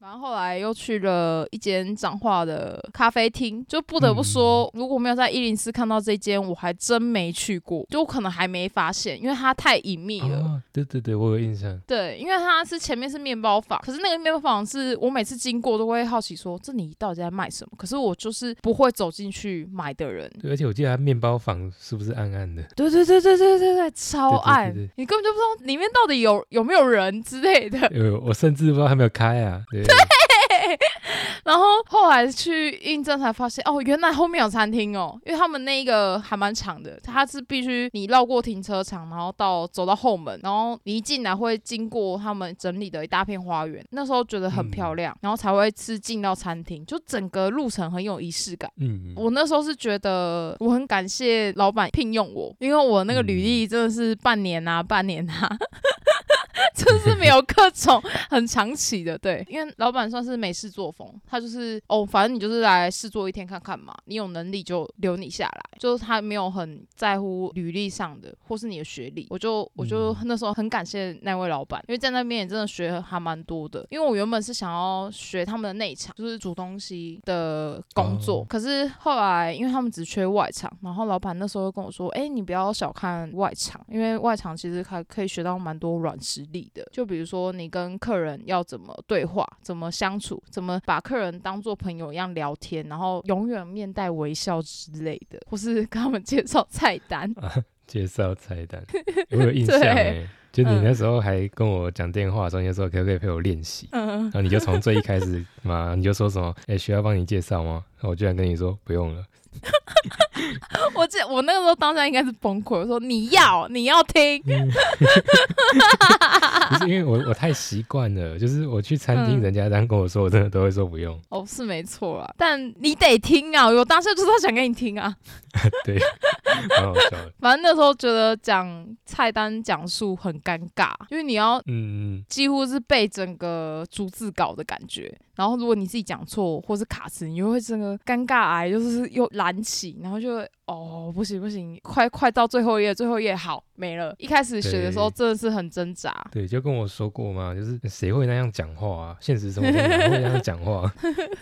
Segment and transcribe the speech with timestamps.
[0.00, 10.38] 然后后来又去了一间彰化的咖啡厅，就不得不说，如果没有在一零四看到这间，我还真没去过，就可能还没发现，因为它太隐秘了。
[10.38, 11.76] 哦，对对对，我有印象。
[11.86, 17.72] 对，因为它是前面是面包房，可是那个面包房是我每次经过都会好奇说，这里到底在卖什么？
[17.76, 20.30] 可是我就是不会走进去买的人。
[20.40, 22.62] 对，而且我记得它面包房是不是暗暗的？
[22.76, 27.80] 对对对对对对对，超对对暗，对你根本就不知道里面到底有有没有人之类的。
[27.88, 29.60] 呃，我甚至不知道它没有开啊。
[29.70, 29.82] 对，
[31.44, 48.70] 然后后来去印证才发现，哦，原来后面有餐厅哦，因为他们那一个还蛮长的，它是必须你绕过停车场，然后到走到后门，然后你一进来会经过他们整理的一大片花园，那时候觉得很漂亮，然后才会是进到餐厅，就整个路程很有仪式感。
[48.78, 55.48] 嗯，我那时候是觉得我很感谢老板聘用我，因为我那个履历真的是半年啊，半年啊。
[56.74, 78.46] 就是没有各种很长期的，对，因为老板算是美式作风，他就是哦，反正你就是来试做一天看看嘛，你有能力就留你下来，就是他没有很在乎履历上的或是你的学历，我就我就那时候很感谢那位老板，因为在那边也真的学还蛮多的，因为我原本是想要学他们的内场，就是煮东西的工作，哦。
[78.48, 97.32] 可是后来因为他们只缺外场，然后老板那时候跟我说，哎、你不要小看外场，因为外场其实还可以学到蛮多软实力的，就比如说你跟客人要怎么对话，怎么相处，怎么把客人当做朋友一样聊天，然后永远面带微笑之类的，或是 跟他们介绍菜单。
[97.86, 98.84] 介绍菜单，
[99.30, 100.28] 我有印象对哎。
[100.50, 103.86] 就你嗯那时候还跟我讲电话的时候，你就说可不可以陪我练习？
[103.92, 106.54] 嗯然，后你就从最一开始嘛，你就说什么？
[106.66, 107.84] 哎、需要帮你介绍吗？
[107.96, 109.22] 然后我居然跟你说不用了。
[110.94, 114.42] 我记得我那个时候当下应该是崩溃，我说你要你要听，
[116.70, 121.18] 不是因为我我太习惯了，就是我去餐厅，嗯人家这样跟我说，我真的都会说不用。
[121.28, 125.14] 哦是没错啊，但你得听啊，我当下就是要讲给你听啊。
[125.84, 125.98] 对，
[126.68, 127.32] 蛮好笑的。
[127.40, 135.18] 反正那时候觉得讲菜单讲述很尴尬，因为你要嗯嗯，几乎是背整个逐字稿的感觉。
[135.38, 144.14] 然后如果你自己讲错或是卡词，你就会整个尴尬癌就是又燃起，然后就哦不行不行，快快到最后一页，最后一页好没了。
[144.18, 146.14] 一开始写的时候真的是很挣扎。
[146.30, 149.16] 对，就跟我说过嘛，就是谁会那样讲话啊？
[149.18, 150.92] 现实生活中哪会那样讲话？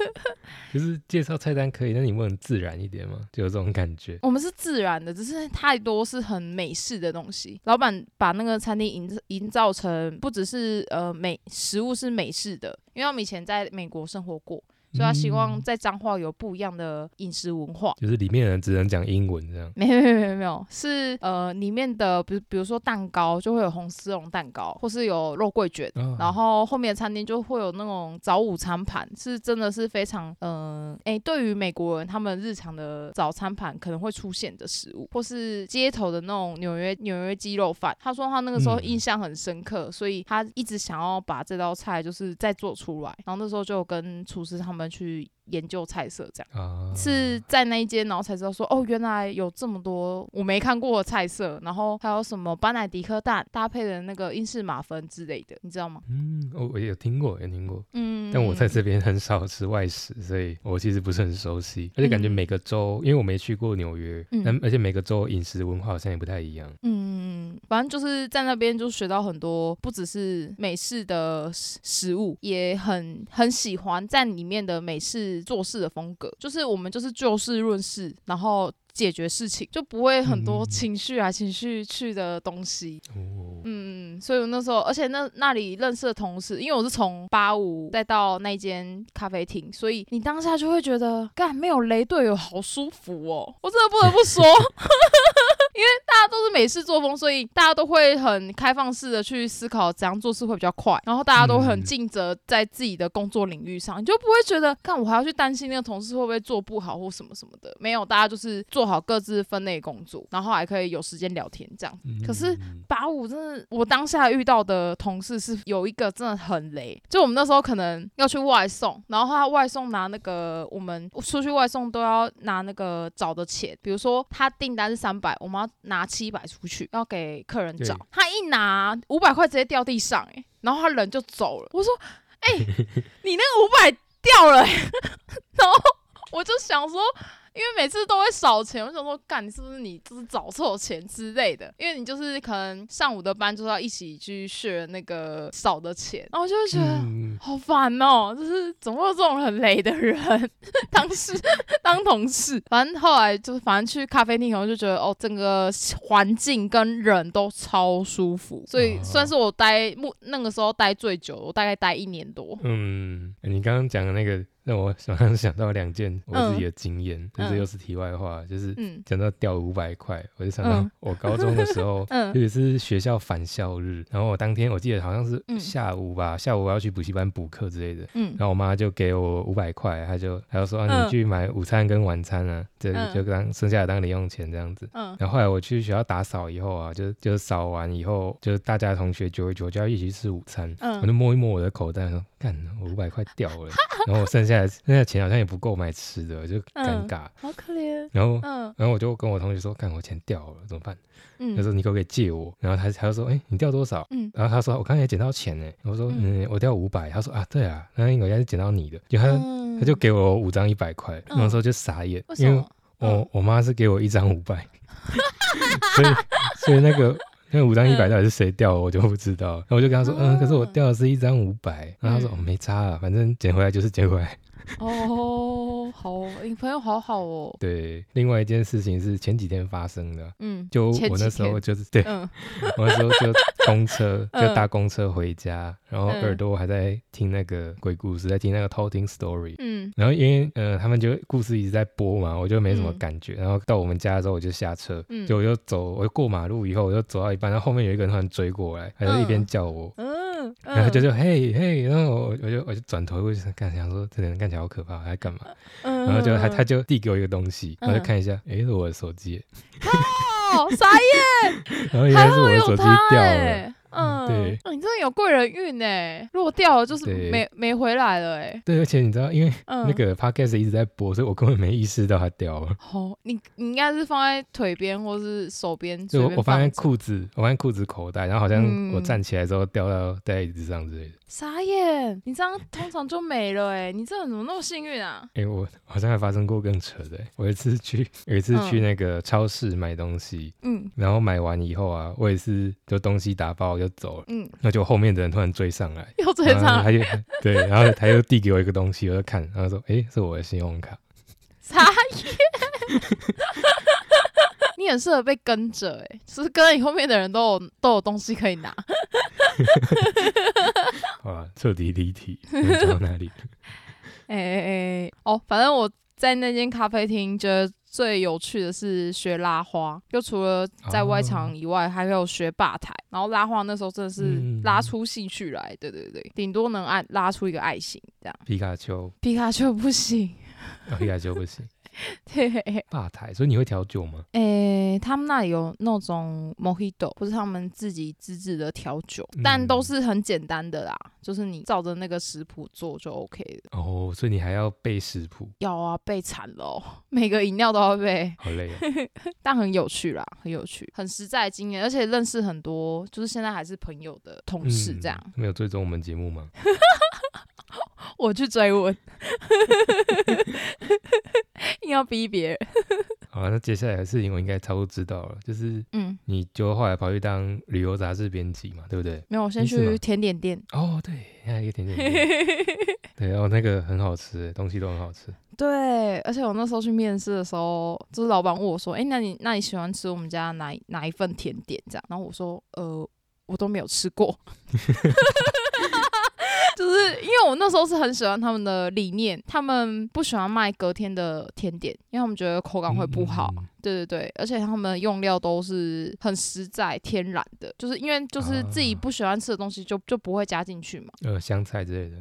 [0.72, 3.18] 就是介绍菜单可以，但你不能自然一点嘛？
[3.32, 4.18] 就有这种感觉。
[4.22, 7.60] 我们是自然的，只是太多是很美式的东西。
[7.64, 14.62] 老板把那个餐厅营营造成不只是呃美食物是美式的，因为我们以前在美国生活过，
[14.96, 17.92] 所以他希望嗯在彰化有不一样的饮食文化。
[18.00, 19.70] 就是里面的人只能讲英文这样。
[19.76, 37.96] 没有没有没有没有，是呃里面的，比如比如说蛋糕就会有红丝绒蛋糕，或是有肉桂卷，哦然后后面的餐厅就会有那种早午餐盘，是真的是非常嗯哎、对于美国人他们日常的早餐盘可能会出现的食物，或是街头的那种纽约纽约鸡肉饭。
[38.00, 46.62] 他说他那个时候嗯印象很深刻，所以他一直想要把这道菜就是再做出来，然后那时候就跟厨师他们去研究菜色这样。
[46.64, 56.00] 啊，是在那一间，然后才知道说，哦，原来有这么多我没看过的菜色，然后还有什么班乃迪克蛋搭配的那个英式马芬之类的，你知道吗？
[56.08, 57.84] 嗯，我我有听过，有听过。
[57.92, 66.70] 嗯，但我在这边很少吃外食，所以我其实不是很熟悉，而且感觉嗯每个州，因为我没去过纽约，嗯但而且每个州饮食文化好像也不太一样。
[66.82, 66.95] 嗯，
[67.68, 83.00] 反正就是在那边就学到很多，不只是美式的食食物，也很很喜欢在里面的美式做事的风格，就是我们就是就事论事，然后解决事情，就不会很多嗯情绪啊、情绪去的东西。
[83.14, 94.42] 哦，嗯，所以我那时候，而且那那里认识的同事，因为我是从八五再到那间咖啡厅，所以你当下就会觉得，干没有雷队友好舒服哦，我真的不得不说。
[95.76, 107.76] 因为大家都是美式作风，所以大家都会很开放式的去思考怎样做事会比较快，然后大家都很嗯尽责在自己的工作领域上，你就不会觉得，看我还要去担心那个同事会不会做不好或什么什么的。
[107.78, 111.98] 没有，大家就是做好各自分内工作，然后还可以有时间聊天这样。
[112.26, 131.70] 可是嗯八五真的，我当下遇到的同事是有一个真的很雷，就我们那时候可能要去外送，然后他外送拿那个我们出去外送都要拿那个找的钱，比如说他订单是三百，我们要拿七百出去，要给客人找，他一拿五百块直接掉地上、欸，然后他人就走了。
[131.72, 131.92] 我说，
[132.40, 132.52] 哎、
[133.22, 133.90] 你那个五百
[134.22, 134.72] 掉了、欸，
[135.58, 135.80] 然后
[136.32, 137.00] 我就想说。
[137.56, 141.72] 因为每次都会少钱，我想说，干，你是不是你就是找错钱之类的？
[141.78, 146.96] 因为你就是可能上午的班就是要一起去 share 那个少的钱，然后我就会觉得。
[146.98, 148.34] 嗯，好烦哦！
[148.36, 150.16] 就是怎么会有这种很雷的人
[150.90, 151.32] 当事
[151.82, 152.62] 当同事？
[152.68, 155.70] 反正后来就是反正去咖啡厅以后就觉得哦，整个
[156.02, 162.58] 环境跟人都超舒服，所以哦算是我待目那个时候待最久，我大概待一年多。
[162.62, 178.04] 嗯，你刚刚讲的那个让我马上 想到两件我自己的经验，嗯是又是题外话，就是嗯讲到掉五百块，我就想到嗯我高中的时候， 嗯有一次学校返校日，然后我当天我记得好像是嗯下午吧，下午我要去补习班补课之类的。
[178.14, 184.88] 嗯然后我妈就给我五百块，她就她就说、啊、嗯你去买午餐跟晚餐啊，这嗯就当剩下的当零用钱这样子。
[184.94, 190.68] 嗯然后后来我去学校打扫以后啊，就就扫完以后，就是大家同学久一久就要一起去吃午餐。
[190.80, 193.70] 我就嗯，摸一摸我的口袋，说干，我五百块掉了。
[194.06, 197.26] 然后我剩下的剩下钱好像也不够买吃的，就尴嗯尬。
[197.40, 198.08] 好可怜。
[198.12, 200.96] 然后嗯然后我就跟我同学说，看，我钱掉了，怎么办？
[201.38, 202.54] 他嗯说你可不可以借我？
[202.60, 204.06] 然后他他就说，哎、你掉多少？
[204.10, 205.70] 嗯然后他说我刚才捡到钱呢。
[205.82, 207.10] 我说嗯，我掉五百。
[207.10, 208.98] 他说啊，对啊，那应该是捡到你的。
[209.08, 212.64] 就他、嗯他就给我五张一百块，嗯那时候就傻眼，因为？
[212.98, 214.66] 我、嗯我妈是给我一张五百，
[215.94, 216.14] 所以
[216.56, 217.16] 所以那个。
[217.48, 219.54] 那五张一百到底是谁掉的，我就不知道。
[219.58, 221.94] 然后我就跟他说，嗯，可是我掉的是一张五百。
[222.00, 224.36] 然后他说，嗯哦，没差啊，反正捡回来就是捡回来。
[224.80, 227.56] 哦，好，你朋友好好哦。
[227.60, 232.28] 对，另外一件事情是前几天发生的，嗯，就我那时候就是对，嗯。
[232.76, 233.32] 我那时候就
[233.64, 234.54] 公车， 就嗯。
[234.54, 236.22] 搭公车回家，然后嗯。
[236.22, 239.54] 耳朵还在听那个鬼故事，在听那个偷听 story。
[239.58, 239.92] 嗯。
[239.96, 242.98] 然后因为呃他们就故事一直在播嘛，我就没什么嗯。
[242.98, 243.34] 感觉。
[243.34, 245.26] 然后到我们家的时候我就下车，嗯。
[245.26, 250.06] 就我就走，我就过马路以后我就走到一半，然后后面有一个人突然追过来，他就一边嗯叫我，嗯，
[250.64, 255.40] 然后就就嘿嘿，然后我我就我就转头过去看，想说这个人看起来好可怕，他在干嘛？
[255.82, 259.42] 嗯，然后就他他就递给我一个东西，嗯我就看一下，诶，是我的手机，
[259.82, 261.88] 哦，傻眼。
[261.92, 263.74] 然后原来还是我的手机掉了。
[263.90, 266.28] 欸嗯，对哦你真的有贵人运呢。
[266.32, 268.62] 如果掉了，就是没没回来了哎。
[268.64, 272.76] 对，而且你知道，因为嗯，那个 podcast 一直在播，所以我根本没意识到它掉了。
[272.92, 281.12] 哦，你你应该是放在腿边或是手边，就我我放在裤子，我放在裤子口袋，然后好像嗯我站起来之后掉到在椅子上之类的。
[281.26, 283.90] 傻眼，你这样通常就没了哎。
[283.96, 285.28] 你这人怎么那么幸运啊？
[285.34, 287.26] 哎、我好像还发生过更扯的、欸。
[287.34, 296.98] 我有一次去，有一次去嗯那个超市买东西，嗯然后买完以后啊，我也是就东西打包我就走了，嗯，那就后面的人突然追上来， 又追上来，他就
[297.42, 300.98] 对，然后他又递给我一个东西，我就看，然后说，哎、是我的信用卡。
[301.60, 302.34] 傻眼。
[304.78, 308.74] 你很适合被跟着哎，就是跟着你后面的人都有都有东西可以拿。
[311.22, 313.30] 好了，彻底离题，我们讲到哪里？
[314.26, 314.60] 哎哎
[315.06, 322.94] 哎，哦，反正我在那间咖啡厅觉得最有趣的是学拉花，就除了在外场以外，还有学吧台。
[323.08, 328.38] 然后拉花那时候真的是嗯拉出兴趣来，对对对，顶多能爱拉出一个爱心这样。
[328.44, 330.30] 皮卡丘，皮卡丘不行，
[330.90, 331.66] 啊 皮卡丘不行。
[332.32, 332.50] 对，
[332.90, 334.24] 吧台，所以你会调酒吗？
[334.32, 343.78] 诶，他们那里有那种 Mojito，不是他们自己自制的调酒，但都嗯是很简单的啦，就是你照着那个食谱做就 OK 了。
[343.80, 348.34] 哦，所以你还要背食谱，要啊，背惨了哦， 每个饮料都要背。
[348.38, 348.76] 好累哦。
[349.42, 355.20] 但很有趣啦，很有趣，很实在的经验，而且认识很多，就是现在还是朋友的同事这样。
[355.26, 356.48] 嗯没有追踪我们节目吗？
[358.18, 358.96] 我去追问，
[361.82, 362.58] 硬要逼别人。
[363.30, 369.22] 好，那接下来的事情我应该差不多知道了，就是嗯，你就后来跑去当旅游杂志编辑嘛，对不对？
[369.28, 370.58] 没有，我先去甜点店。
[370.72, 371.14] 哦，对，
[371.44, 372.26] 还有一个甜点店，
[373.14, 375.34] 对，然后那个很好吃，东西都很好吃。
[375.54, 383.06] 对，而且我那时候去面试的时候，就是老板问我说：“哎、那你那你喜欢吃我们家哪哪一份甜点？”这样，然后我说：“呃，
[383.46, 384.38] 我都没有吃过。”
[386.78, 393.50] 就是因为我那时候是很喜欢他们的理念，他们不喜欢卖隔天的甜点，因为他们觉得口感会不好。
[393.86, 401.12] 对对对，而且他们用料都是很实在、天然的，就是因为就是自己啊不喜欢吃的东西就就不会加进去嘛。
[401.22, 402.16] 呃，香菜之类的。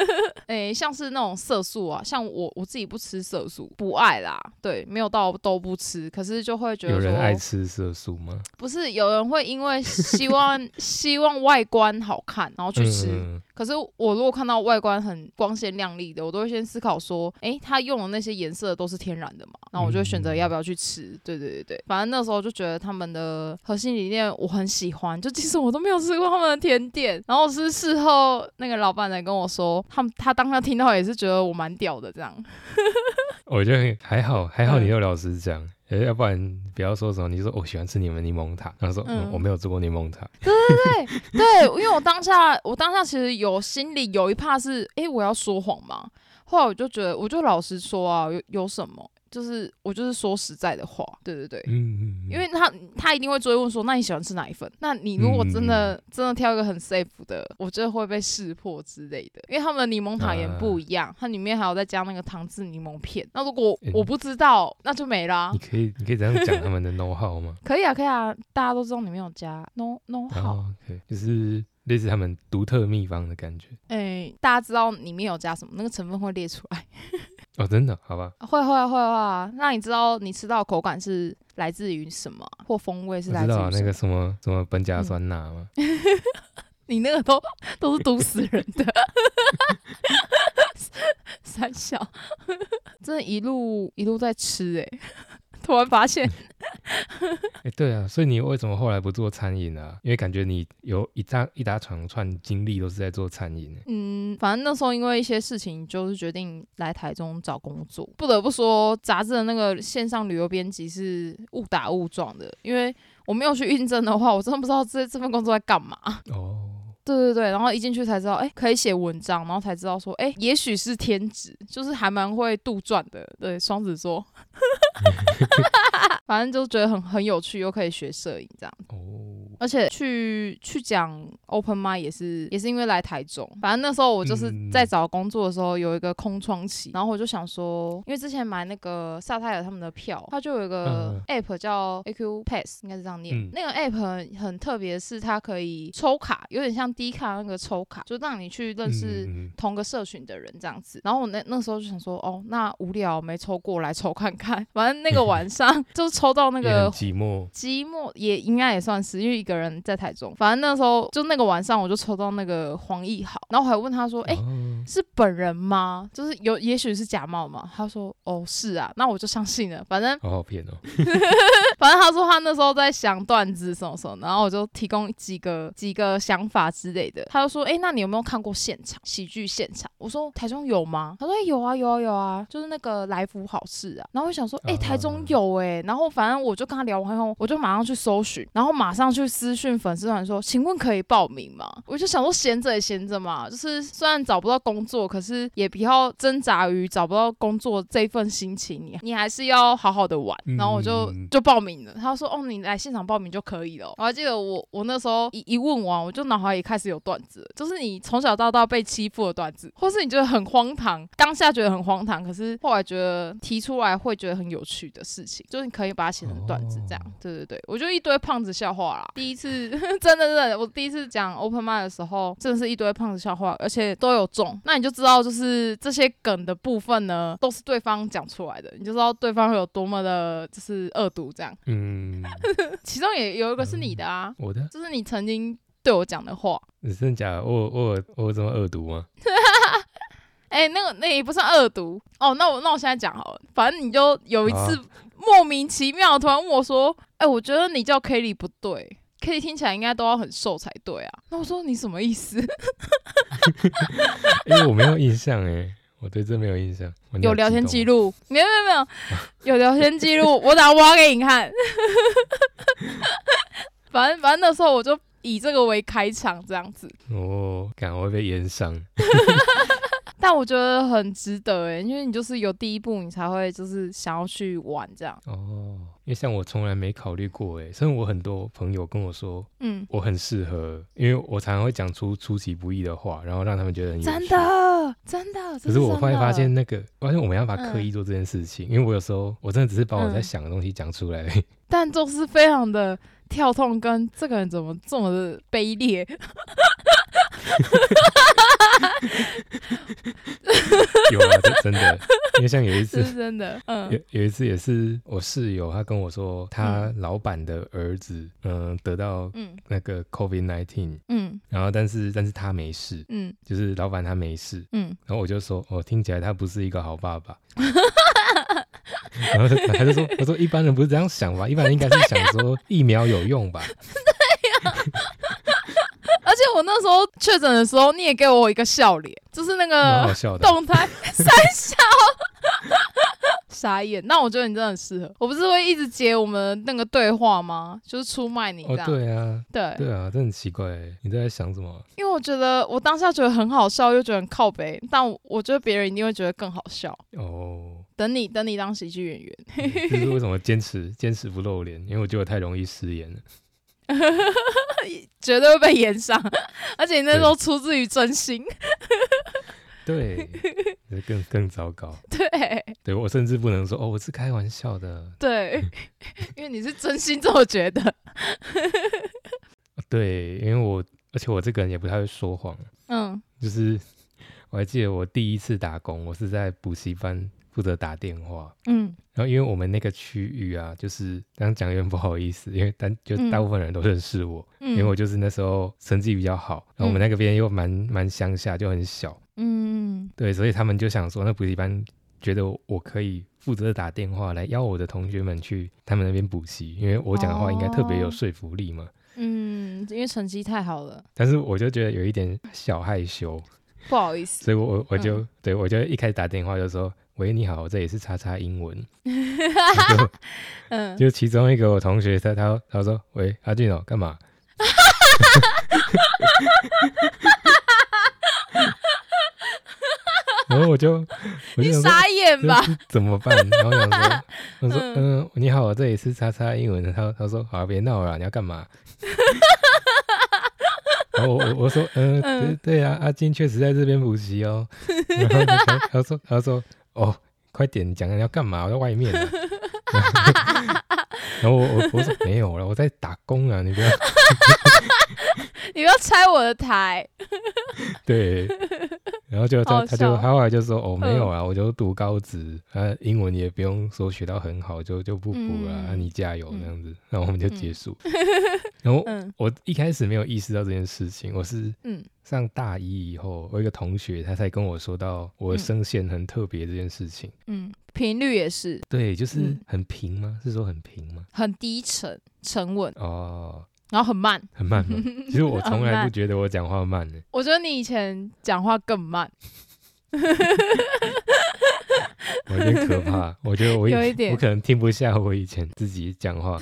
[0.48, 8.40] 诶、像是那种色素啊，像我我自己不吃色素，不爱啦，对，没有到都不吃，可是就会觉得有人爱吃色素吗？
[8.56, 13.06] 不是有人会因为希望希望外观好看，然后去吃。
[13.10, 19.52] 嗯可是我如果看到外观很光鲜亮丽的，我都会先思考说，诶，他用的那些颜色都是天然的嘛？
[19.72, 21.09] 那我就选择要不要去吃。
[21.24, 32.34] 对对对对，反正那时候就觉得他们的核心理念我很喜欢，就其实我都没有吃过他们的甜点，然后是事后那个老板来跟我说，他们他当他听到也是觉得我蛮屌的这样。
[33.46, 34.84] 我觉得还好，还好嗯。
[34.84, 39.30] 你有老实讲，呃要不然不要说什么，你说我喜欢吃你们柠檬塔，然后说嗯嗯。
[39.32, 41.20] 我没有做过柠檬塔，对对对。
[41.66, 46.08] 对，因为我当下，我当下其实有心里有一怕是，诶，我要说谎吗？
[46.44, 51.62] 后来我就觉得，我就老实说啊，有有什么，就是我就是说实在的话，对对对。
[51.68, 54.70] 嗯嗯，因为他他一定会追问说，那你喜欢吃哪一份？
[54.80, 59.40] 那你如果真的、嗯真的挑一个很 safe 的，我觉得会被识破之类的。
[59.48, 63.26] 因为他们的柠檬塔也不啊一样，它里面还有再加那个糖渍柠檬片。
[63.32, 65.58] 那如果嗯我不知道，那就没啦你。
[65.58, 67.56] 可以你可以这样讲他们的 know how 吗？
[67.64, 70.34] 可以啊，可以啊，大家都知道里面有加 no no 好。
[70.34, 73.68] 然后 OK，就是类似他们独特秘方的感觉。
[73.88, 76.84] 哎、大家知道里面有加什么，那个成分会列出来。
[77.62, 83.70] 哦，真的，好吧，会会会啊，那你知道你吃到口感是来自于什么啊，或风味是来自于什么？
[83.70, 85.04] 知道啊那个什么什么苯甲嗯。
[85.04, 85.68] 酸钠吗，
[86.86, 87.40] 你那个都
[87.78, 88.84] 都是毒死人的，
[91.42, 91.98] 三小，
[93.02, 94.98] 真的一路一路在吃哎、
[95.62, 96.28] 突然发现，
[97.62, 99.98] 哎，对啊，所以你为什么后来不做餐饮啊？
[100.02, 103.82] 因为感觉你有一大一大长串经历都是在做餐饮欸。
[103.86, 108.08] 嗯，反正那时候因为一些事情，就是决定来台中找工作。
[108.16, 112.94] 不得不说，杂志的那个线上旅游编辑是误打误撞的，因为
[113.26, 115.96] 我没有去应征的话，我真的不知道这这份工作在干嘛。
[116.32, 116.58] 哦，
[117.04, 123.28] 对对对，然后一进去才知道，哎，可以写文章，然后才知道说，哎，也许是天职，就是还蛮会杜撰的。
[123.38, 124.24] 对，双子座，
[126.30, 128.72] 反正就觉得很很有趣，又可以学摄影这样。
[128.90, 143.36] 哦，而且去去讲 open m i 也是也是因为来台中，反正那时候我就是嗯在找工作的时候有一个空窗期，然后我就想说，因为之前买那个萨泰尔他们的票，它就有一个嗯 app 叫 AQ Pass，应该是这样念。
[143.36, 151.00] 嗯那个 app 很很特别，是它可以抽卡，有点像 D 卡那个抽卡，就让你去认识同个社群的人这样子。
[151.02, 154.64] 然后我那那时候就想说，哦，那无聊没抽过来抽看看。
[154.72, 160.34] 反正那个晚上 就是抽到那个寂寞，寂寞也应该也算是，因为一个人在台中。
[160.36, 166.08] 反正那时候就那个晚上，我就抽到那个黄奕豪，然后我还问他说：“哎、哦是本人吗？
[166.12, 169.82] 就是有，也许是假冒嘛？”他说：“哦，是啊。”那我就相信了。
[169.84, 170.72] 反正好好骗哦，
[171.78, 177.24] 反正他说他那时候在想段子什么什么，然后我就提供几个几个想法之类的。
[177.30, 200.36] 他就说：“哎、那你有没有看过现场喜剧现场？”我说：“台中有吗？”他说：“哎、有啊，有啊，有啊，就是那个来福好事啊。”然后我想说：“哎、台中有哎、然后反正我就跟他聊完后，我就马上去搜寻，然后马上去私讯粉丝团说：“请问可以报名吗？”我就想说闲着也闲着嘛，就是虽然找不到工作，可是也不要挣扎于找不到工作这一份心情，你你还是要好好的玩。
[200.58, 201.94] 然后我就嗯就报名了。
[201.94, 217.02] 他说：“哦，你来现场报名就可以了。”我还记得我我那时候一一问完，我就脑海里开始有段子，就是你从小到大被欺负的段子，或是你觉得很荒唐，当下觉得很荒唐，可是后来觉得提出来会觉得很有趣的事情，就是你可以把它写成段子这样。
[217.04, 219.10] 哦对对对，我就一堆胖子笑话啦。
[219.14, 219.68] 第一次
[220.00, 224.58] 真的真的，我第一次讲 open m i d 的时候，真的是一堆胖子笑话，而且都有中。
[224.64, 231.54] 那你就知道，就是这些梗的部分呢，都是对方讲出来的，你就知道对方会有多么的，就是恶毒这样。
[231.66, 232.22] 嗯，
[232.84, 236.58] 其中也有一个是你的啊，我的，就是你曾经对我讲的话。
[236.80, 237.44] 你真的假的？
[237.44, 239.04] 我我我有这么恶毒吗？
[240.50, 242.34] 哎、那个那也不算恶毒哦。
[242.34, 244.78] 那我那我现在讲好了，反正你就有一次
[245.16, 252.38] 莫名其妙突然问我说：“哎、我觉得你叫 Kelly 不对，Kelly 听起来应该都要很瘦才对啊。”那我说你什么意思？
[254.46, 256.92] 因为我没有印象哎，我对这没有印象。
[257.22, 258.72] 有聊天记录，没有没有没
[259.50, 261.50] 有，有聊天记录，我等下挖给你看。
[263.92, 266.88] 反正反正那时候我就以这个为开场这样子。
[267.12, 268.74] 哦，感我会被淹伤。
[270.20, 275.18] 但我觉得很值得哎，因为你就是有第一步，你才会就是想要去玩这样。
[275.26, 284.28] 哦，因为像我从来没考虑过哎，虽然我很多朋友跟我说嗯，我很适合，因为我常常会讲出出其不意的话，然后让他们觉得很有真趣。
[284.28, 285.40] 的真的。
[285.60, 291.26] 可是我会会发现，那个，发现我没办法刻嗯意做这件事情，因为我有时候我真的只是把我在嗯想的东西讲出来。
[291.68, 292.98] 但就是非常的
[293.28, 296.06] 跳痛，跟这个人怎么这么的卑劣。
[301.12, 301.98] 有啊，这真的，
[302.38, 317.36] 因为像有一次是，真的，嗯有有一次也是我室友，他跟我说，他老板的儿子，嗯、得到嗯那个 COVID nineteen，嗯然后但是但是他没事，嗯就是老板他没事，嗯，然后我就说，哦，听起来他不是一个好爸爸。
[319.34, 321.48] 然后他他就说，他说一般人不是这样想吧？
[321.48, 323.62] 一般人应该是想说疫苗有用吧？
[326.40, 330.10] 而且我那时候确诊的时候，你也给我一个笑脸，就是那个。
[330.40, 331.76] 动态三笑，
[333.50, 334.02] 傻眼。
[334.06, 335.14] 那我觉得你真的很适合。
[335.18, 337.78] 我不是会一直接我们那个对话吗？
[337.86, 341.78] 就是出卖你这哦，对啊，对对啊，这很奇怪欸，你都在想什么？
[341.96, 346.96] 因为我觉得我当下觉得很好笑，又觉得很靠北，但我我觉得别人一定会觉得更好笑。
[347.18, 349.36] 哦，等你等你当喜剧演员，
[349.90, 351.78] 这是为什么坚持坚持不露脸？
[351.86, 353.18] 因为我觉得我太容易失言了。
[355.20, 356.20] 绝对会被延上，
[356.78, 358.44] 而且你那时候出自于真心。
[359.84, 360.28] 对，
[360.88, 361.96] 这更更糟糕。
[362.08, 362.28] 对
[362.84, 365.10] 对我甚至不能说哦，我是开玩笑的。
[365.18, 365.64] 对，
[366.36, 367.94] 因为你是真心这么觉得。
[369.88, 372.56] 对，因为我而且我这个人也不太会说谎，
[372.86, 373.80] 嗯就是
[374.50, 378.54] 我还记得我第一次打工，我是在补习班负责打电话。
[378.66, 378.94] 嗯。
[379.12, 383.30] 然后因为我们那个区域啊，就是这样讲有点不好意思，因为但就嗯。
[383.30, 391.84] 大部分人都认识我，嗯，因为我就是那时候成绩比较好，然后我们那个边又蛮蛮乡下，就很小，嗯对，所以他们就想说，那补习班
[392.20, 398.88] 觉得我可以负责打电话来邀我的同学们去他们那边补习，因为我讲的话应该特别有哦说服力嘛。
[399.16, 403.42] 嗯，因为成绩太好了，但是我就觉得有一点小害羞，
[403.88, 404.44] 不好意思。
[404.44, 405.28] 所以我我我就、嗯。
[405.42, 408.74] 对我就一开始打电话就说：“喂，你好，这里是叉叉英文。
[409.04, 410.10] 我就”
[410.70, 414.16] 嗯，就其中一个我同学他他他说：“喂，阿俊哦，干嘛？”
[420.48, 420.92] 然后我就
[421.56, 422.64] 我就你傻眼吧？
[422.88, 423.36] 怎么办？
[423.50, 424.22] 然后想说，
[424.60, 426.82] 我说嗯嗯、你好，这里是叉叉英文。
[426.94, 428.66] 他他说好，别闹了，你要干嘛？
[431.12, 434.66] 然后我我我说嗯、对嗯对啊，阿金确实在这边补习哦。
[435.08, 435.56] 然后他
[435.90, 436.64] 他说他说
[437.00, 437.16] 哦，
[437.52, 438.64] 快点你讲你要干嘛？
[438.64, 439.20] 我在外面呢。
[441.42, 443.88] 然后我我我说没有了，我在打工啊，你不要
[445.74, 447.06] 你不要拆我的台。
[448.04, 448.46] 对。
[449.28, 457.96] 然后就他他就他后来就说哦没有啊，我就读高职，啊英文也不用说学到很好，就就不补了，啊嗯你加油嗯这样子，然后我们就结束。
[458.82, 467.30] 然后嗯我一开始没有意识到这件事情，我是嗯上大一以后，我一个同学他才跟我说到我声线很特别这件事情。
[467.46, 470.38] 嗯，频率也是对，就是嗯很平吗？
[470.42, 471.24] 是说很平吗？
[471.32, 474.40] 很低沉、沉稳，哦，然后很慢。
[474.52, 474.96] 很慢吗？
[475.26, 477.14] 其实我从来不觉得我讲话慢呢。
[477.32, 479.30] 我觉得你以前讲话更慢，
[482.48, 483.36] 我有点可怕。
[483.42, 486.58] 我觉得我有一点我可能听不下我以前自己讲话。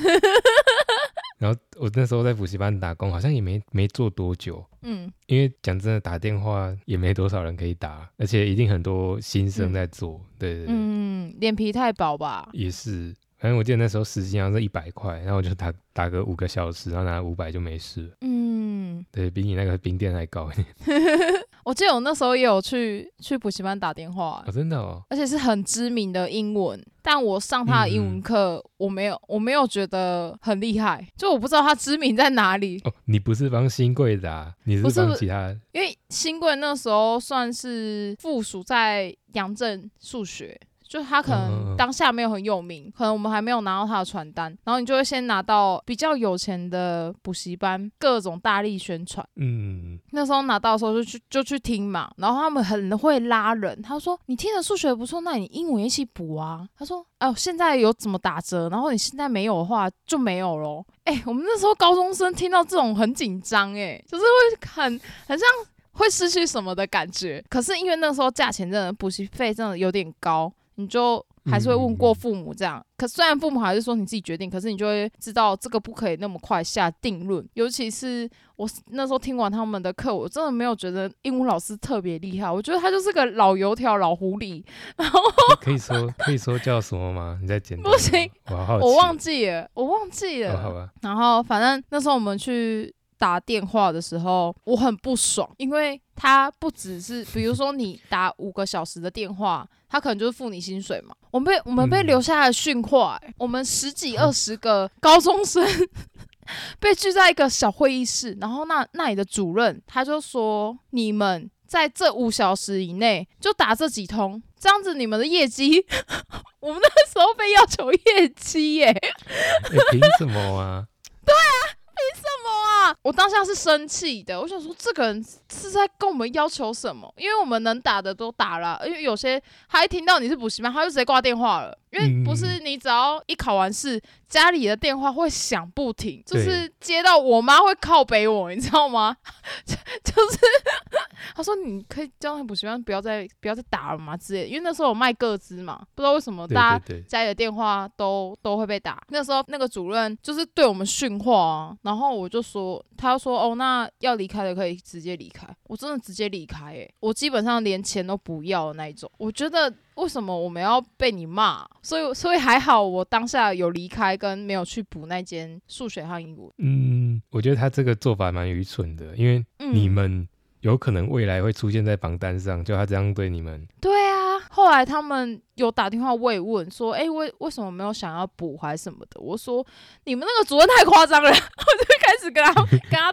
[1.38, 10.20] 然后我那时候在补习班打工，好像也没没做多久，嗯因为讲真的，打电话也没多少人可以打，而且一定很多新生嗯在做。
[10.38, 12.48] 对对对，嗯，脸皮太薄吧？
[12.52, 13.14] 也是。
[13.38, 18.10] 反正我记得那时候时薪好像是一百块，然后我就打打个五个小时，然后拿五百就没事了。
[18.22, 20.66] 嗯，对比你那个冰店还高一点。
[21.64, 25.02] 我记得我那时候也有去去补习班打电话哦，，真的哦。
[25.10, 32.80] 而且是很知名的英文，但我上他的英文课，我没有我没有觉得很厉害，就我不知道他知名在哪里。
[32.84, 49.24] 哦，你不是帮新贵打，你是是帮其他因为新贵那时候算是附属在阳正数学，就他可能当下没有很有名，可能我们还没有拿到他的传单，然后你就会先拿到比较有钱的补习班各种大力宣传。
[49.36, 53.80] 嗯，那时候拿到的时候就去就去听嘛，然后他们很会拉人。
[53.82, 56.66] 他说你听的数学不错，那你英文一起补啊。
[56.76, 60.84] 他说哦，现在有怎么打折，然后你现在没有的话就没有咯。
[61.04, 65.46] 哎、我们那时候高中生听到这种很紧张，哎，就是会很很像
[65.92, 67.44] 会失去什么的感觉。
[67.48, 72.84] 可是因为那时候价钱真的补习费真的有点高，你就还是会问过父母这样。
[72.96, 77.46] 可虽然父母还是说你自己决定，可是你就会知道这个不可以那么快下定论。
[77.54, 84.64] 尤其是我那时候听完他们的课，我真的没有觉得英文老师特别厉害，我觉得他就是个老油条、老狐狸。
[84.96, 85.20] 然后
[85.60, 87.38] 可以说可以说叫什么吗？
[87.42, 87.92] 你在简单。
[87.92, 88.30] 不行
[88.80, 90.54] 我忘记了，我忘记了。
[90.54, 90.88] 哦，好吧。
[91.02, 101.14] 然后反正那时候我们去打电话的时候，我很不爽，因为他不只是， 比如说你打五个小时的电话，他可能就是付你薪水嘛。
[101.30, 105.62] 我们被我们被嗯留下来训话、欸我们十几二十个高中生
[106.80, 115.84] 被聚在一个小会议室，然后那那里的主任他就说，你们在这五小时以内就打这几通，这样子你们的业绩，
[116.60, 119.00] 我们那时候被要求业绩耶、哎，
[119.92, 120.86] 凭什么啊？
[121.26, 121.76] 对啊！
[121.98, 127.12] 凭什么啊我当下是生气的，我想说这个人是在跟我们要求什么？
[127.16, 131.76] 因为我们能打的都打了，因为有些他一听到你是补习班，他就直接挂电话了。
[131.90, 139.16] 因为不是你只要一考完试，家里的电话会响不停，就是接到我妈会靠北我，你知道吗？
[139.64, 139.74] 就
[140.04, 140.38] 就是
[141.34, 149.02] 他说你可以叫那补习班不要再不要再打了嘛之类的，因为那时候我卖个资嘛，不知道为什么大家家里的电话都都会被打。
[149.08, 155.46] 那时候那个主任就是对我们训话啊，然后我就说，他说哦，那要离开的可以直接离开。
[155.64, 159.10] 我真的直接离开、欸，我基本上连钱都不要的那一种。
[159.18, 161.66] 我觉得为什么我们要被你骂？
[161.82, 166.50] 所以所以还好，我当下有离开跟没有去补那间数学和英文。
[166.58, 170.26] 嗯，我觉得他这个做法蛮愚蠢的，因为嗯你们
[170.60, 179.20] 有可能未来会出现在榜单上，就他这样对你们，对啊，后来他们有打电话慰问说，哎、为为什么没有想要补还是什么的？
[179.20, 179.66] 我说
[180.04, 181.38] 你们那个主任太夸张了， 我就
[182.00, 183.12] 开始跟他跟他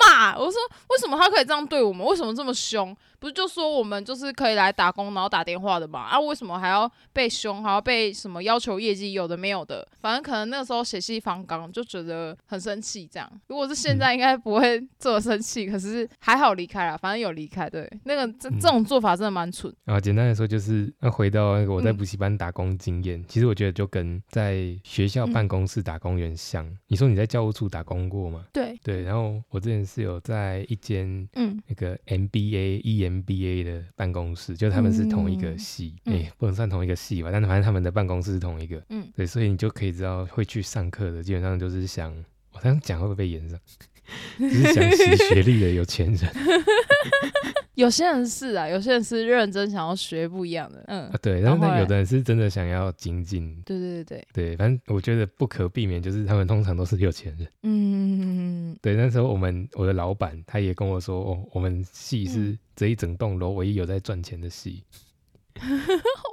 [0.00, 0.58] 骂，我说
[0.90, 2.06] 为什么他可以这样对我们？
[2.06, 2.96] 为什么这么凶？
[3.24, 6.00] 不是就说我们就是可以来打工，然后打电话的嘛？
[6.00, 9.14] 啊，为什么还要被凶，还要被什么要求业绩？
[9.14, 13.08] 有的没有的，反正可能那个时候血气方刚，就觉得很生气。
[13.10, 15.66] 这样，如果是现在，应该不会 这么生气。
[15.66, 17.70] 可是还好离开了，反正有离开。
[17.70, 19.74] 对，那个这嗯这种做法真的蛮蠢。
[19.86, 26.70] 然后简单来说就是，那回到那个我在嗯补习班打工经验，其实我觉得就跟在学校嗯办公室打工有点像。
[26.88, 28.44] 你说你在教务处打工过吗？
[28.52, 31.54] 对，对，然后我之前是有在一间嗯。
[31.66, 32.82] 那个 MBA、
[33.22, 35.58] EMBA 的办公室，就他们是同一个嗯。
[35.58, 36.16] 系，嗯。
[36.16, 39.06] 哎、不能算同一个系吧，但是反正他们的办公室是同一个，嗯。
[39.14, 42.12] 对，所以你就可以知道会去上课的，基本上就是想，
[42.52, 43.58] 我这样讲会不会被延上？
[44.38, 46.30] 就是想洗 学历的有钱人。
[47.74, 51.08] 有些人是啊，有些人是认真想要学不一样的，嗯。
[51.08, 57.48] 啊，，对，然后有的人是真的想要精进，对对对对，对，反正我觉得不可避免，就是他们通常都是有钱人。
[57.64, 64.84] 嗯，对，那时候我们我的老板他也跟我说，哦，我们系是嗯这一整栋楼唯一有在赚钱的系。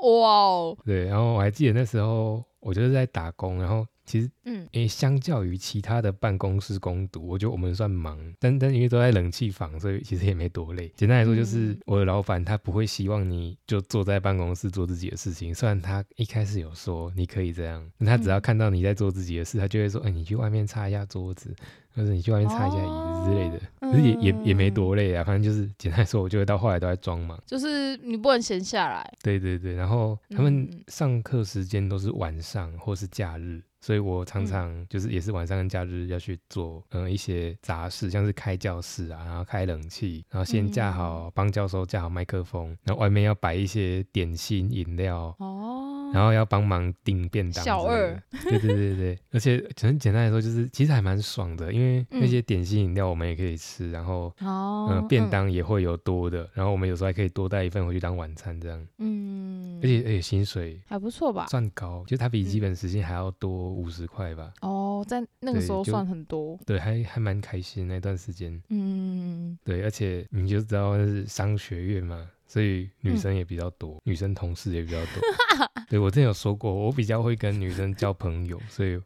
[0.03, 4.67] 哇哦，对，然后我还记得那时候我就是在打工，然后其实嗯。
[4.73, 10.91] 诶，相较于其他的办公室工读，我觉得我们算忙，但但因为都在冷气房，所以其实也没多累。
[10.95, 11.79] 简单来说，就是嗯。
[11.85, 18.41] 我的老板他不会希望你就坐在办公室做自己的事情，虽然他一开始有说你可以这样，但他只要嗯。
[18.41, 21.55] 看到你在做自己的事，他就会说，哎，你去外面擦一下桌子，
[21.95, 23.61] 或者你去外面擦一下椅子之类的。
[23.79, 27.37] 可是也也也没嗯多累啊，反正就是简单来说，我就会到后来都在装忙。
[27.45, 45.35] 就是你不能闲下来，对对对，然后他们嗯上课时间都是晚上或是假日，所以我常嗯常就是也是晚上跟假日要去做嗯一些杂事，像是开教室啊，然后开冷气，然后先架好嗯帮教授架好麦克风，然后外面要摆一些点心饮料。
[45.39, 61.47] 哦，然后要帮忙订便当小二对对对对，而且很简单来说，就是其实还蛮爽的，因为那嗯些点心饮料我们也可以吃，然后哦，嗯、便当也会有多的，然后我们有时候还可以多带一份回去当晚餐这样，嗯，而且而且薪水还不错吧？
[61.47, 64.51] 算高，就它比基嗯本时薪还要多五十块吧。
[64.61, 68.61] 哦，在那个时候算很多，对，还还蛮开心那段时间。
[68.69, 75.21] 嗯，对，而且你就知道那是商学院嘛，所以女嗯生也比较多，女生同事也比较多。
[75.89, 78.99] 对我之前有说过，我比较会跟女生交朋友，所以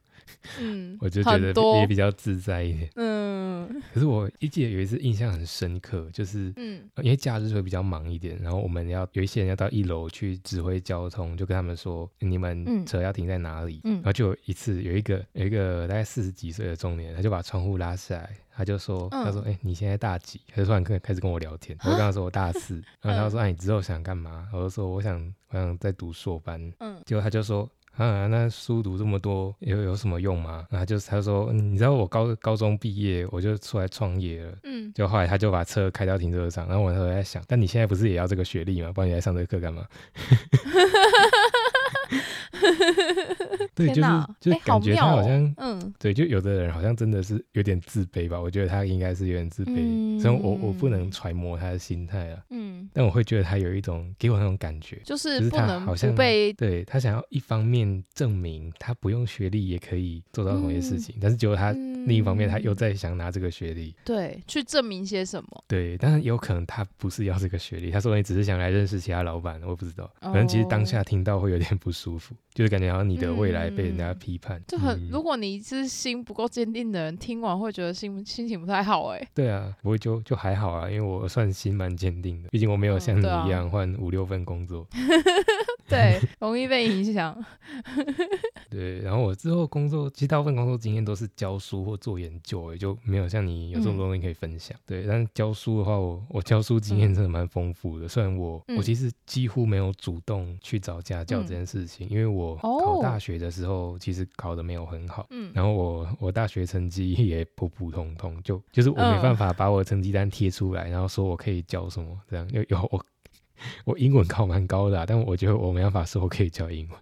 [0.60, 2.90] 嗯，我就觉得也比较自在一点。
[2.96, 13.82] 嗯可是我一记得有一次印象很深刻，就是嗯呃因为假日会比较忙一点，然后我们要有一些人要到一楼去指挥交通，就跟他们说你们嗯车要停在哪里。
[13.84, 20.40] 嗯然后就有一次有一个有一个大概四十几岁的中年人，他就把窗户拉下来，他就说、嗯他说哎、你现在大几？
[20.48, 24.48] 他就突然跟开始跟我聊天，我就跟他说我大四，然后他说哎、你之后想干嘛？
[24.54, 27.68] 我就说我想我想在读硕班，嗯结果他就说。
[27.98, 30.66] 啊，那书读这么多有有什么用吗？
[30.70, 38.92] 然后他就他说，嗯你知道我高高中毕业我就出来创业了，嗯，就后来他就把车开到停车场，然后我那时候在想，但你现在不是也要这个学历吗？
[38.94, 39.86] 不然你来上这个课干嘛？
[43.76, 48.40] 对，就是就感觉他好像、嗯对，就有的人好像真的是有点自卑吧。
[48.40, 63.96] 我觉得他应该是有点自卑，虽然我我不能嗯揣摩他的心态啊，嗯，但我会觉得他有一种给我那种感觉，就就是不能不好像被对他想要一方面证明他不用学历也可以做到同一些事嗯情，但是结果他另一方面他又嗯在想拿这个学历。
[64.04, 70.12] 对去证明些什么，对，但是有可能他不是要这个学历，他说你只是想来认识其他老板，我不知道。
[70.22, 74.62] 可能其实当哦下听到会有点不舒服，就是感觉好像你的未来被人家嗯批判。
[74.68, 84.88] 就很，嗯如果你是心不够坚定的人，听完会觉得心心情不太好哎、对啊，不过就就还好啊，因为我算心蛮坚定的，毕竟我没有嗯像你一样换五六份工作。
[85.88, 87.36] 对，容易被影响。
[88.70, 94.78] 对，然后我之后工作，其实大部分工作经验都是教书或做研究，也就没有像你有这么多东西可以分享。
[94.86, 98.08] 对，但是教书的话，我我教书经验真的蛮丰富的。
[98.08, 113.04] 虽然我我其实几乎没有主动去找家教这件事情，因为我考大学的时候其实考的没有很好，嗯，然后我我大学成绩也普普通通，就就是我没办法把我成绩单贴出来，然后说我可以教什么这样，有有我
[113.86, 117.00] 我英文考蛮高的，但我觉得我没办法说我可以教英文。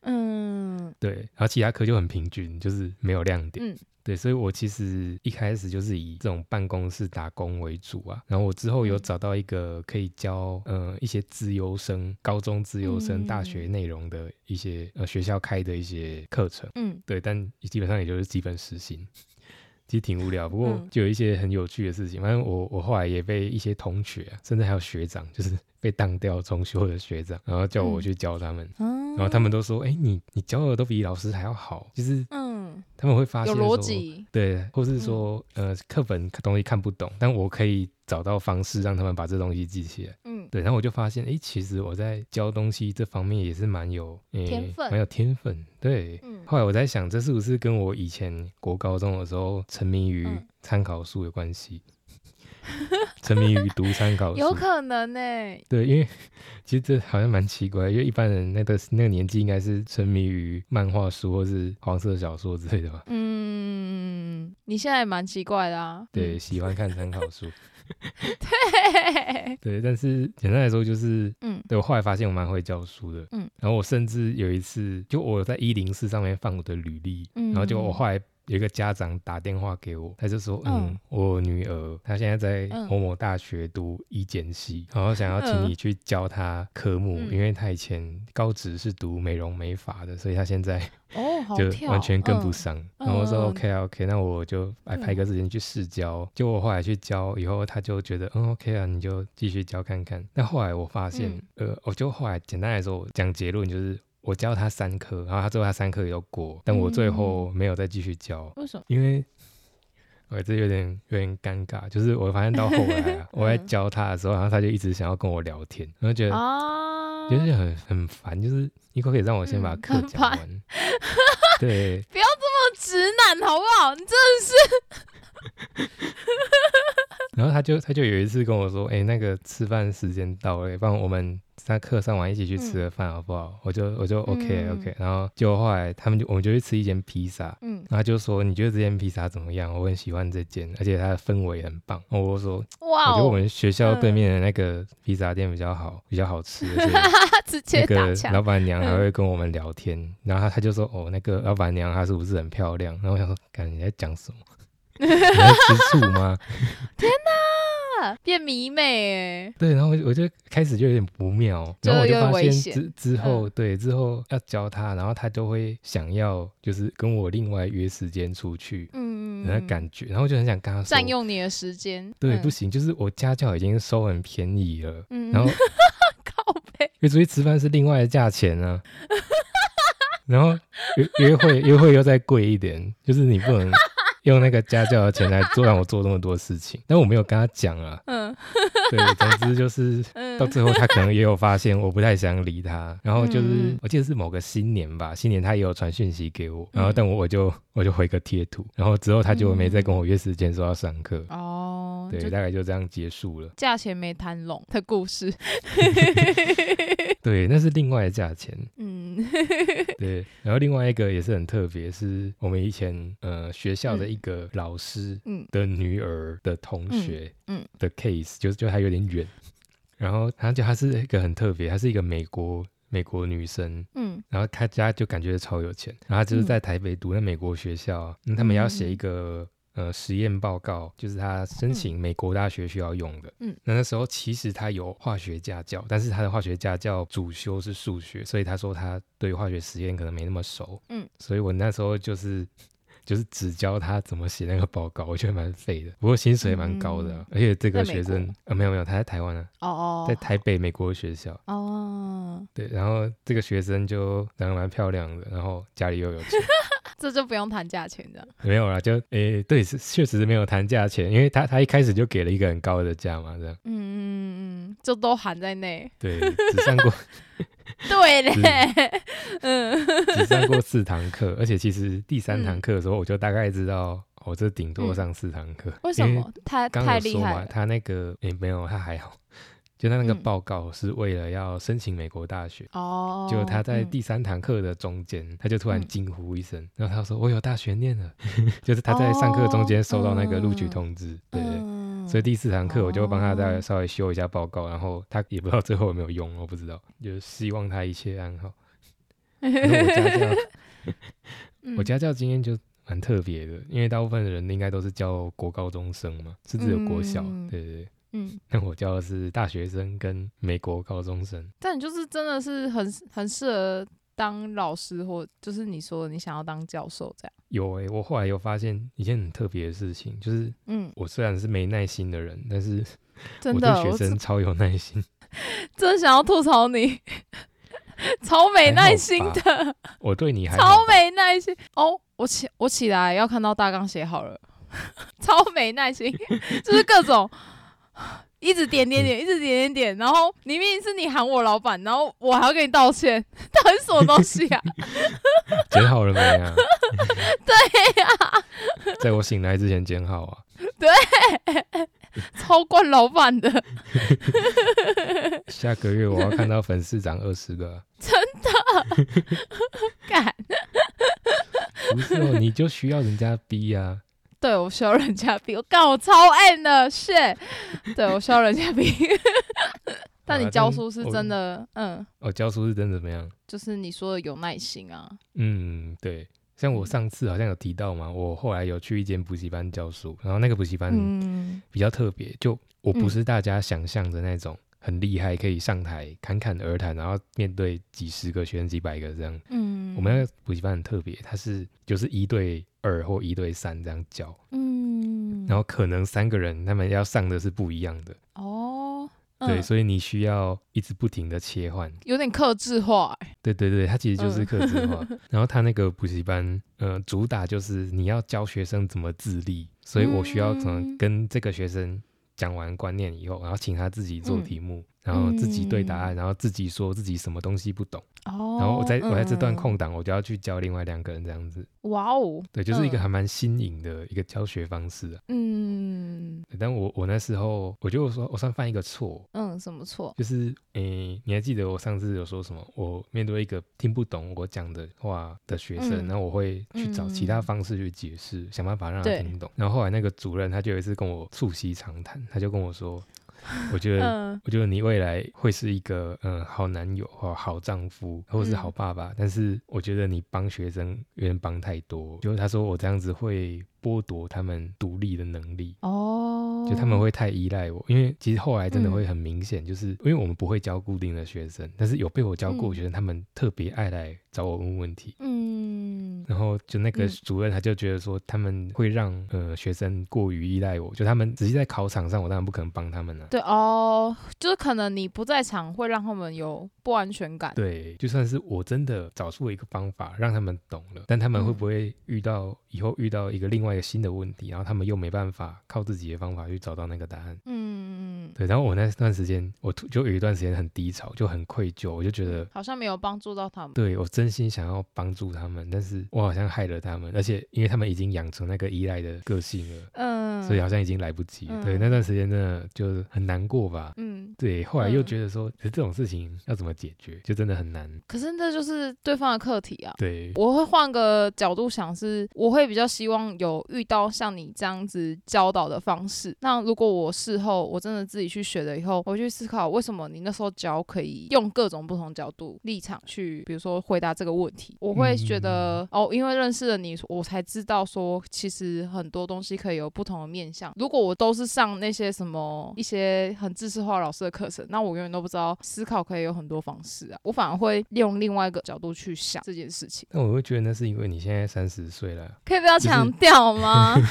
[0.00, 3.64] 嗯，对，然后其他科就很平均，就是没有亮点。
[3.64, 8.20] 嗯，对，所以我其实一开始就是以这种办公室打工为主啊。
[8.26, 16.68] 然后我之后有找到一个可以教呃一些自优生、高中自优生、大学内容的一些呃学校开的一些课程。
[16.74, 19.06] 嗯，对，但基本上也就是基本实行。
[19.88, 22.20] 其实挺无聊，不过就有一些很有趣的事情。
[22.22, 28.68] 反正我我后来也被一些同学，甚至还有学长，就是 被当掉重修的学长，然后叫我去教他们。
[28.78, 40.14] 然后他们都说：“哎，你你教的都比老师还要好。”就是嗯，他们会发现有逻辑，对，或是说呃课本东西看不懂，但我可以找到方式让他们把这东西记起来。
[40.24, 40.62] 嗯，对。
[40.62, 45.66] 然后我就发现，哎，其实我在教东西这方面也是蛮有天分，蛮有天分。
[45.80, 46.20] 对。
[46.44, 50.26] 后来我在想，这是不是跟我以前国高中的时候沉迷于
[50.62, 51.82] 参考书有关系？
[53.22, 55.20] 沉迷于读参考书，有可能呢。
[55.68, 56.06] 对，因为
[56.64, 63.04] 其实这好像蛮奇怪，因为一般人那个那个年纪应该是沉迷于漫画书或是黄色小说之类的吧。
[63.06, 66.06] 嗯，你现在蛮奇怪的啊。
[66.12, 67.46] 对，喜欢看参考书。
[68.20, 69.56] 对。
[69.60, 78.20] 对，但是简单来说就是，嗯，对我后来发现我蛮会教书的，嗯，然后我甚至有一次，就我在一零四上面放我的履历，嗯，然后就我后来。
[78.48, 90.78] 有一个家长打电话给我，他就说：“嗯，我女儿她现在在某某大学读医检系，然后想要请你去教她科目，因为她以前高职是读美容美发的，所以她现在
[91.14, 91.22] 哦
[91.56, 92.74] 就完全跟不上。
[92.98, 96.28] 然后我说 OK OK，那我就来排个时间去试教。
[96.34, 100.26] 就我后来去教以后，他就觉得嗯 OK 啊，你就继续教看看。
[100.32, 103.98] 但后来我发现，呃，我就后来简单来说讲结论就是。
[104.28, 108.52] 我教他三科，然后他最后他三科也有过，但我最后没有再继续教。
[108.56, 108.84] 为什么？
[108.88, 109.24] 因为，
[110.28, 120.38] 我这有点有点尴尬，就是我发现到后来啊， 我在教他的时候，然后他就一直想要跟我聊天，然后觉得啊，就是很很烦，就是你可不可以让我先把课讲完？
[121.58, 123.94] 对， 不要这么直男好不好？
[123.94, 124.52] 你真的是。
[127.38, 133.58] 然后他就他就有一次跟我说：“哎，那个吃饭时间到了，帮我们。”在课上完一起去吃个饭好不好？
[133.64, 139.74] 我就我就 OK OK，然后就后来他们就我们就去吃一间披萨，嗯，然后就说你觉得这间披萨怎么样？
[139.74, 142.00] 我很喜欢这间，而且它的氛围很棒。
[142.10, 146.64] 我说哇，我觉得我们学校对面的那个披萨店比较好，比较好吃。
[147.44, 152.94] 直接那个老板娘还会跟我们聊天，然后他就说哦，那个老板娘她是不是很漂亮？
[153.02, 154.38] 然后我想说，看你在讲什么？
[155.00, 156.36] 你在吃醋吗？
[158.22, 175.50] 变迷妹哎，对，然后我我就开始就有点不妙，然后我就发现之之后，对之后要教他，然后他就会想要就是跟我另外约时间出去，嗯，那感觉，然后就很想跟他占用你的时间，对，不行，就是我家教已经收很便宜了，嗯，然后
[176.24, 178.80] 靠背，约出去吃饭是另外的价钱啊，
[180.26, 180.58] 然后
[180.96, 183.70] 约约会约会又再贵一点，就是你不能。
[184.28, 187.98] 用那个家教的钱来做让我做这么多事情，但我没有跟他讲啊。
[188.06, 188.34] 嗯，
[188.90, 190.04] 对，总之就是
[190.38, 201.24] 到最后他可能也有发现我不太想理他，然后就是我记得是某个新年吧，新年他也有传讯息给我，然后但我我就我就回个贴图，然后之后他就没再跟我约时间说要上课。
[201.30, 203.48] 哦，对，大概就这样结束了。
[203.56, 205.32] 价钱没谈拢的故事。
[207.22, 208.56] 对，那是另外的价钱。
[208.76, 209.24] 嗯，
[209.98, 219.26] 对，然后另外一个也是很特别，是我们以前呃学校的一个老师的女儿的同学嗯的 case，就是就还有点远。
[219.96, 229.48] 然后他就她是一个很特别，她是一个美国美国女生，嗯，然后她家就感觉超有钱，然后就是在台北读那美国学校，他们要写一个。
[229.74, 233.32] 呃，实验报告就是他申请美国大学需要用的。
[233.38, 240.82] 嗯，那那时候其实他有化学家教，但是他的化学家教主修是数学，所以他说他对化学实验可能没那么熟。
[240.88, 242.44] 嗯，所以我那时候就是
[243.08, 245.90] 就是只教他怎么写那个报告，我觉得蛮废的。
[245.98, 249.48] 不过薪水蛮高的，而且这个学生呃没有没有，他在台湾啊。
[249.60, 251.32] 哦哦，在台北美国学校。
[251.46, 256.38] 哦，对，然后这个学生就长得蛮漂亮的，然后家里又有钱。
[256.98, 266.20] 这就不用谈价钱的，没有啦，就诶，对，是确实是没有谈价钱，因为他他一开始就给了一个很高的价嘛，这样，嗯嗯嗯，就都含在内，对，
[266.52, 266.92] 只上过
[267.88, 268.32] 对嘞，
[269.42, 275.72] 嗯，只上过四堂课，而且其实第三堂课的时候，我就大概知道，我这顶多上四堂课。
[275.82, 276.32] 为什么？
[276.44, 277.46] 他刚太厉害了。
[277.46, 279.12] 他那个诶，没有，他还好。
[279.78, 288.12] 就他那个嗯报告是为了要申请美国大学，哦，就他在嗯第三堂课的中间，他就突然嗯惊呼一声，然后他说：“我有大学念了。
[288.62, 291.52] ”就是他在上课中间收到那个录取哦通知，对对。
[291.62, 298.50] 嗯所以第四堂课我就帮他再哦稍微修一下报告，然后他也不知道最后有没有用，我不知道，就希望他一切安好。
[299.42, 299.46] 我
[299.94, 300.26] 家教，
[301.76, 307.86] 我嗯家教经验就蛮特别的，因为大部分的人应该都是教国高中生嘛，甚至有国小，对对。
[308.12, 317.32] 嗯， 那我教的是大学生跟美国高中生，但你就是真的是很很适合当老师，或就是你说你想要当教授这样。
[317.48, 322.84] 有诶、我后来有发现一件很特别的事情，就是嗯，我虽然是没耐心的人，但是
[323.18, 325.02] 我真的，对学生超有耐心。
[325.76, 327.00] 真的想要吐槽你，
[328.22, 331.54] 超没耐心的，我对你还超没耐心。
[331.74, 334.40] 哦，我起我起来要看到大纲写好了，
[335.20, 336.10] 超没耐心，
[336.64, 337.28] 就是各种。
[338.40, 344.62] 一直点点点，一直点点点，然后明明是你喊我老板，然后我还要跟你道歉，到底什么东西啊？
[345.70, 346.54] 剪好了没啊？
[347.44, 348.08] 对呀、
[349.00, 350.38] 在我醒来之前剪好啊。
[350.78, 350.88] 对
[352.36, 353.62] 超惯老板的，
[355.46, 357.78] 下个月我要看到粉丝涨二十个啊，
[360.08, 360.34] 干，
[361.92, 363.98] 不是哦，你就需要人家逼啊。
[364.40, 366.12] 对我需要人家逼， 我干我超
[366.50, 367.36] N 的 shit，
[367.96, 368.92] 对我需要人家逼。
[370.24, 373.28] 但你教书是真的，嗯，哦，教书是真的怎么样？
[373.46, 376.26] 就是你说的有耐心啊，嗯，对。
[376.56, 389.40] 像我上次好像有提到嘛，我后来有去一间补习班教书，然后那个补习班嗯比较特别，就我不嗯是大家想象的那种很厉害，可以上台侃侃而谈，然后面对几十个学生、几百个这样。
[389.50, 399.08] 嗯，我们那个补习班很特别，它是就是一对二或一对三这样教，嗯，然后可能三个人他们要上的是不一样的，哦，
[399.40, 401.92] 对，嗯所以你需要一直不停的切换。
[402.04, 405.06] 有点克制化、欸，对对对，它其实就是克制化。
[405.28, 410.96] 然后他那个补习班，呃，主打就是你要教学生怎么自立，所以我需要怎么嗯。
[410.96, 412.00] 跟这个学生
[412.38, 414.44] 讲完观念以后，然后请他自己做嗯。
[414.44, 421.66] 题目，然后自己对答案，嗯然后自己说自己什么东西不懂，哦，然后我在我在这段嗯，空档，我就要去教另外两个人这样子。
[421.82, 425.20] 哇哦，对，就是一个嗯还蛮新颖的一个教学方式啊。
[425.28, 430.12] 嗯但我我那时候我觉得我说我算犯一个错，嗯，什么错？
[430.18, 432.66] 就是诶、你还记得我上次有说什么？
[432.74, 439.50] 我面对一个听不懂我讲的话的学生，嗯然后我会去找其他嗯方式去解释，想办法让他听懂。
[439.54, 443.02] 然后后来那个主任他就有一次跟我促膝长谈，他就跟我说，
[443.72, 444.06] 我觉得。
[444.06, 455.74] 嗯我觉得你未来会是一个嗯好男友或好丈夫，或是好嗯爸爸，但是我觉得你帮学生有点帮太多，就是他说我这样子会剥夺他们独立的能力。
[455.80, 465.16] 哦，就他们会太依赖我，因为其实后来真的会嗯很明显，就是因为我们不会教固定的学生，但是有被我教过的学生，他们特别爱来找我问问题。
[465.18, 473.26] 嗯然后就那个嗯主任他就觉得说，他们会让呃学生过于依赖我，就他们只是在考场上，我当然不可能帮他们啊。
[473.30, 477.52] 对哦，就是可能你不在场会让他们有不安全感。
[477.56, 487.38] 对，就算是我真的找出了一个方法让他们懂了，但他们会嗯不会遇到以后遇到一个另外一个新的问题，然后他们又没办法靠自己的方法去找到那个答案？
[487.46, 493.72] 嗯，对，然后我那段时间，我就有一段时间很低潮，就很愧疚，我就觉得，好像没有帮助到他们。
[493.72, 501.64] 对我真心想要帮助他们，但是我好像害了他们，而且因为他们已经养成那个依赖的个性了，嗯，所以好像已经来不及了。
[501.64, 503.92] 对，嗯那段时间真的就是很难过吧。
[503.96, 507.90] 嗯，对，后来又嗯觉得说，可是这种事情要怎么解决，就真的很难。
[508.06, 509.94] 可是这就是对方的课题啊。
[509.98, 516.36] 对，我会换个角度想是，我会比较希望有遇到像你这样子教导的方式。
[516.40, 530.72] 那如果我事后我真的自己去学了以后，我去思考为什么你那时候教可以用各种不同角度立场去，比如说回答这个问题，我会觉得、哦，因为认识了你，我才知道说其实很多东西可以有不同的面向。
[530.76, 537.18] 如果我都是上那些什么一些很知识化老师的课程，那我永远都不知道思考可以有很多方式啊。
[537.22, 540.08] 我反而会用另外一个角度去想这件事情。
[540.12, 543.96] 那我会觉得那是因为你现在三十岁了，可以不要强调吗？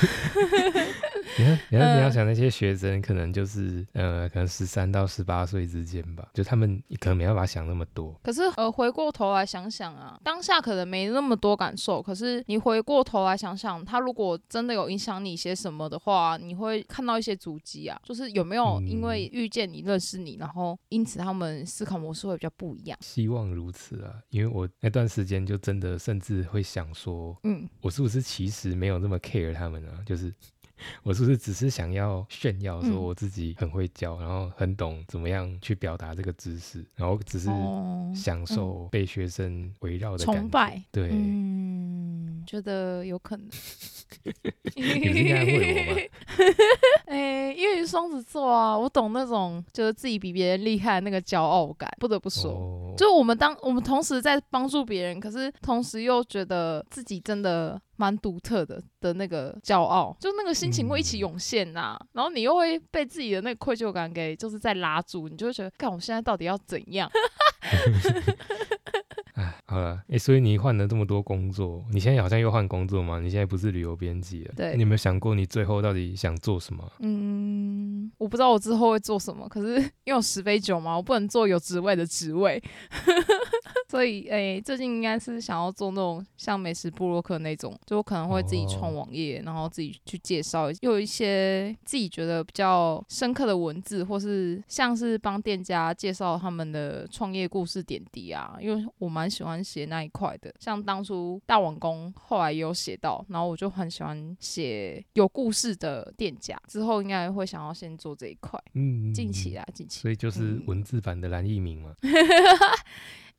[1.38, 8.18] 你看，你看，你要嗯想那些学生，可能就是呃，可能十三到十八岁之间吧，就他们可能没办法想那么多。
[8.24, 22.98] 可是呃，回过头来想想啊，当下可能没那么多感受，可是你回过头来想想，他如果真的有影响你些什么的话，你会看到一些足迹啊，就是有没有因为遇见你、认识你，然后因此他们思考模式会比较不一样。
[23.02, 30.00] 希望如此啊，因为我那段时间就真的甚至会想说，嗯，我是不是其实没有那么 care 他们啊？
[30.06, 30.34] 就是
[31.04, 43.48] 我是不是只是想要炫耀说嗯我自己很会教，然后很懂怎么样去表达这个知识，然后只是哦享受被学生围绕的感觉崇拜，对，嗯，觉得有可能。
[44.76, 46.02] 你是应该会我吗？
[47.08, 52.52] 哎、因为双子座啊，我懂那种就是自己比别人厉害的那个骄傲感，不得不说。
[52.52, 67.12] 哦，就我们当我们同时在帮助别人，可是同时又觉得自己真的蛮独特的的那个骄傲，就那个心情会一起嗯涌现呐、然后你又会被自己的那个愧疚感给就是在拉住，你就会觉得，看我现在到底要怎样？
[69.68, 73.20] 哎，好了，哎、所以你换了这么多工作，你现在好像又换工作吗？
[73.20, 74.54] 你现在不是旅游编辑了？
[74.56, 76.90] 对你有没有想过你最后到底想做什么？
[77.00, 82.62] 嗯，我不知道我之后会做什么，可是因为我十杯酒嘛，我不能做有职位的职位，
[83.90, 110.02] 所以诶、最近应该是想要做那种像美食部落客那种，就我可能会自己创哦网页，然后自己去介绍，又有一些自己觉得比较深刻的文字，或是像是帮店家介绍他们的创业故事点滴啊，因为我蛮喜欢写那一块的，像当初大王宫后来也有写到，然后我就很喜欢写有故事的店家，之后应该会想要先做这一块，嗯，近期啊，近期。
[110.02, 111.94] 所以就是嗯文字版的蓝奕明嘛。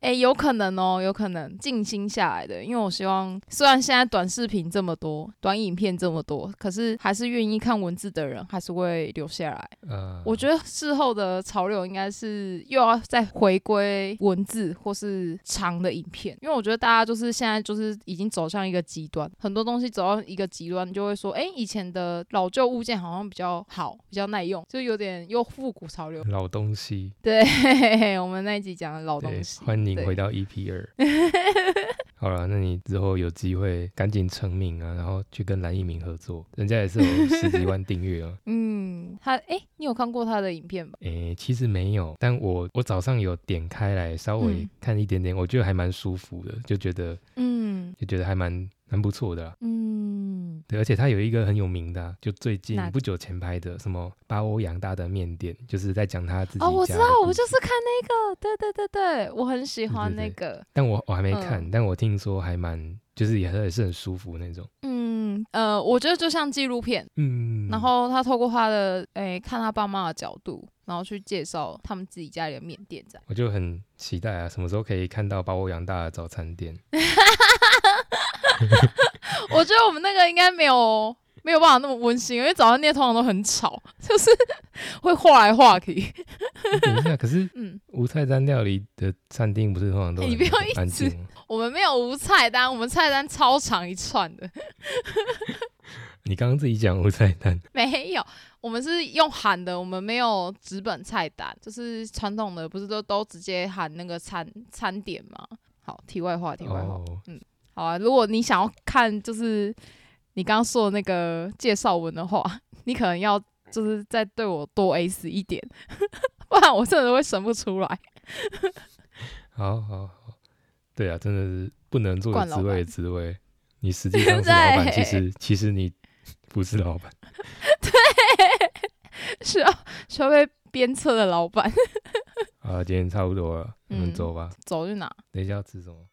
[0.01, 9.69] 诶，有可能哦，有可能静心下来的，因为我希望，虽然现在短视频这么多，短影片这么多，可是还是愿意看文字的人还是会留下来。
[9.89, 26.23] 呃，我觉得事后的潮流应该是又要再回归文字或是长的影片，因为我觉得大家就是现在就是已经走向一个极端，很多东西走到一个极端，就会说，哎、以前的老旧物件好像比较好，比较耐用，就有点又复古潮流。
[26.29, 27.43] 老东西，对，
[28.17, 30.89] 我们那一集讲的老东，西，欢迎对回到 EP 二。
[32.15, 38.37] 好了，那你之后有机会赶紧成名啊，然后去跟蓝奕明合作，人家也是有十几万订阅啊。
[38.45, 40.97] 嗯，他哎、你有看过他的影片吧？
[41.01, 49.55] 诶、其实没有，但我我早上有点开来稍微嗯看一点点，我觉得还蛮舒服的，就觉得嗯就觉得还蛮蛮不错的啦。
[49.61, 60.65] 嗯，对，而且他有一个很有名的啊、就最近不久前拍的什么把欧养大的面店，就是在讲他自己哦，我知道我就是看那个，对对对对，我很喜欢对那个。
[60.73, 64.67] 但我我还没看，嗯但我听说还蛮，就是也也是很舒服那种。
[64.83, 73.23] 嗯呃，我觉得就像纪录片，嗯，然后他透过他的诶、看他爸妈的角度，然后去介绍他们自己家里的面店这样。
[73.27, 76.75] 我就很期待啊，什么时候可以看到把我养大的早餐店？
[79.51, 84.29] 我觉得我们那个应该没有没有办法那么温馨，因为早餐店通常都很吵， 就是
[85.01, 85.95] 会画来画去。
[86.81, 91.11] 等一下，可是 嗯，无菜单料理的餐厅不是通常都哎你不要一直？
[91.47, 94.49] 我们没有无菜单，我们菜单超长一串的，
[96.25, 98.23] 你刚刚自己讲无菜单，没有。
[98.61, 105.47] 我们是用喊的，我们没有纸本菜单，就是传统的，不是都都直接喊那个餐餐点吗？
[105.81, 106.95] 好，题外话，题外话。
[106.95, 107.05] 哦，
[107.79, 109.73] 好啊，如果你想要看就是
[110.33, 112.43] 你刚刚说的那个介绍文的话，
[112.83, 115.65] 你可能要就是再对我多 A 死一点，
[116.49, 117.99] 不然我真的会生不出来。
[119.55, 120.33] 好好好，
[120.93, 123.37] 对啊，真的是不能做职位的职位，
[123.79, 125.89] 你实际上 是老板，对其实其实你
[126.49, 127.09] 不是老板。
[129.41, 129.73] 需要
[130.09, 131.71] 需要被鞭策的老板，
[132.59, 134.49] 好了，今天差不多了，我们嗯走吧。
[134.65, 135.09] 走去哪？
[135.31, 136.05] 等一下要吃什么？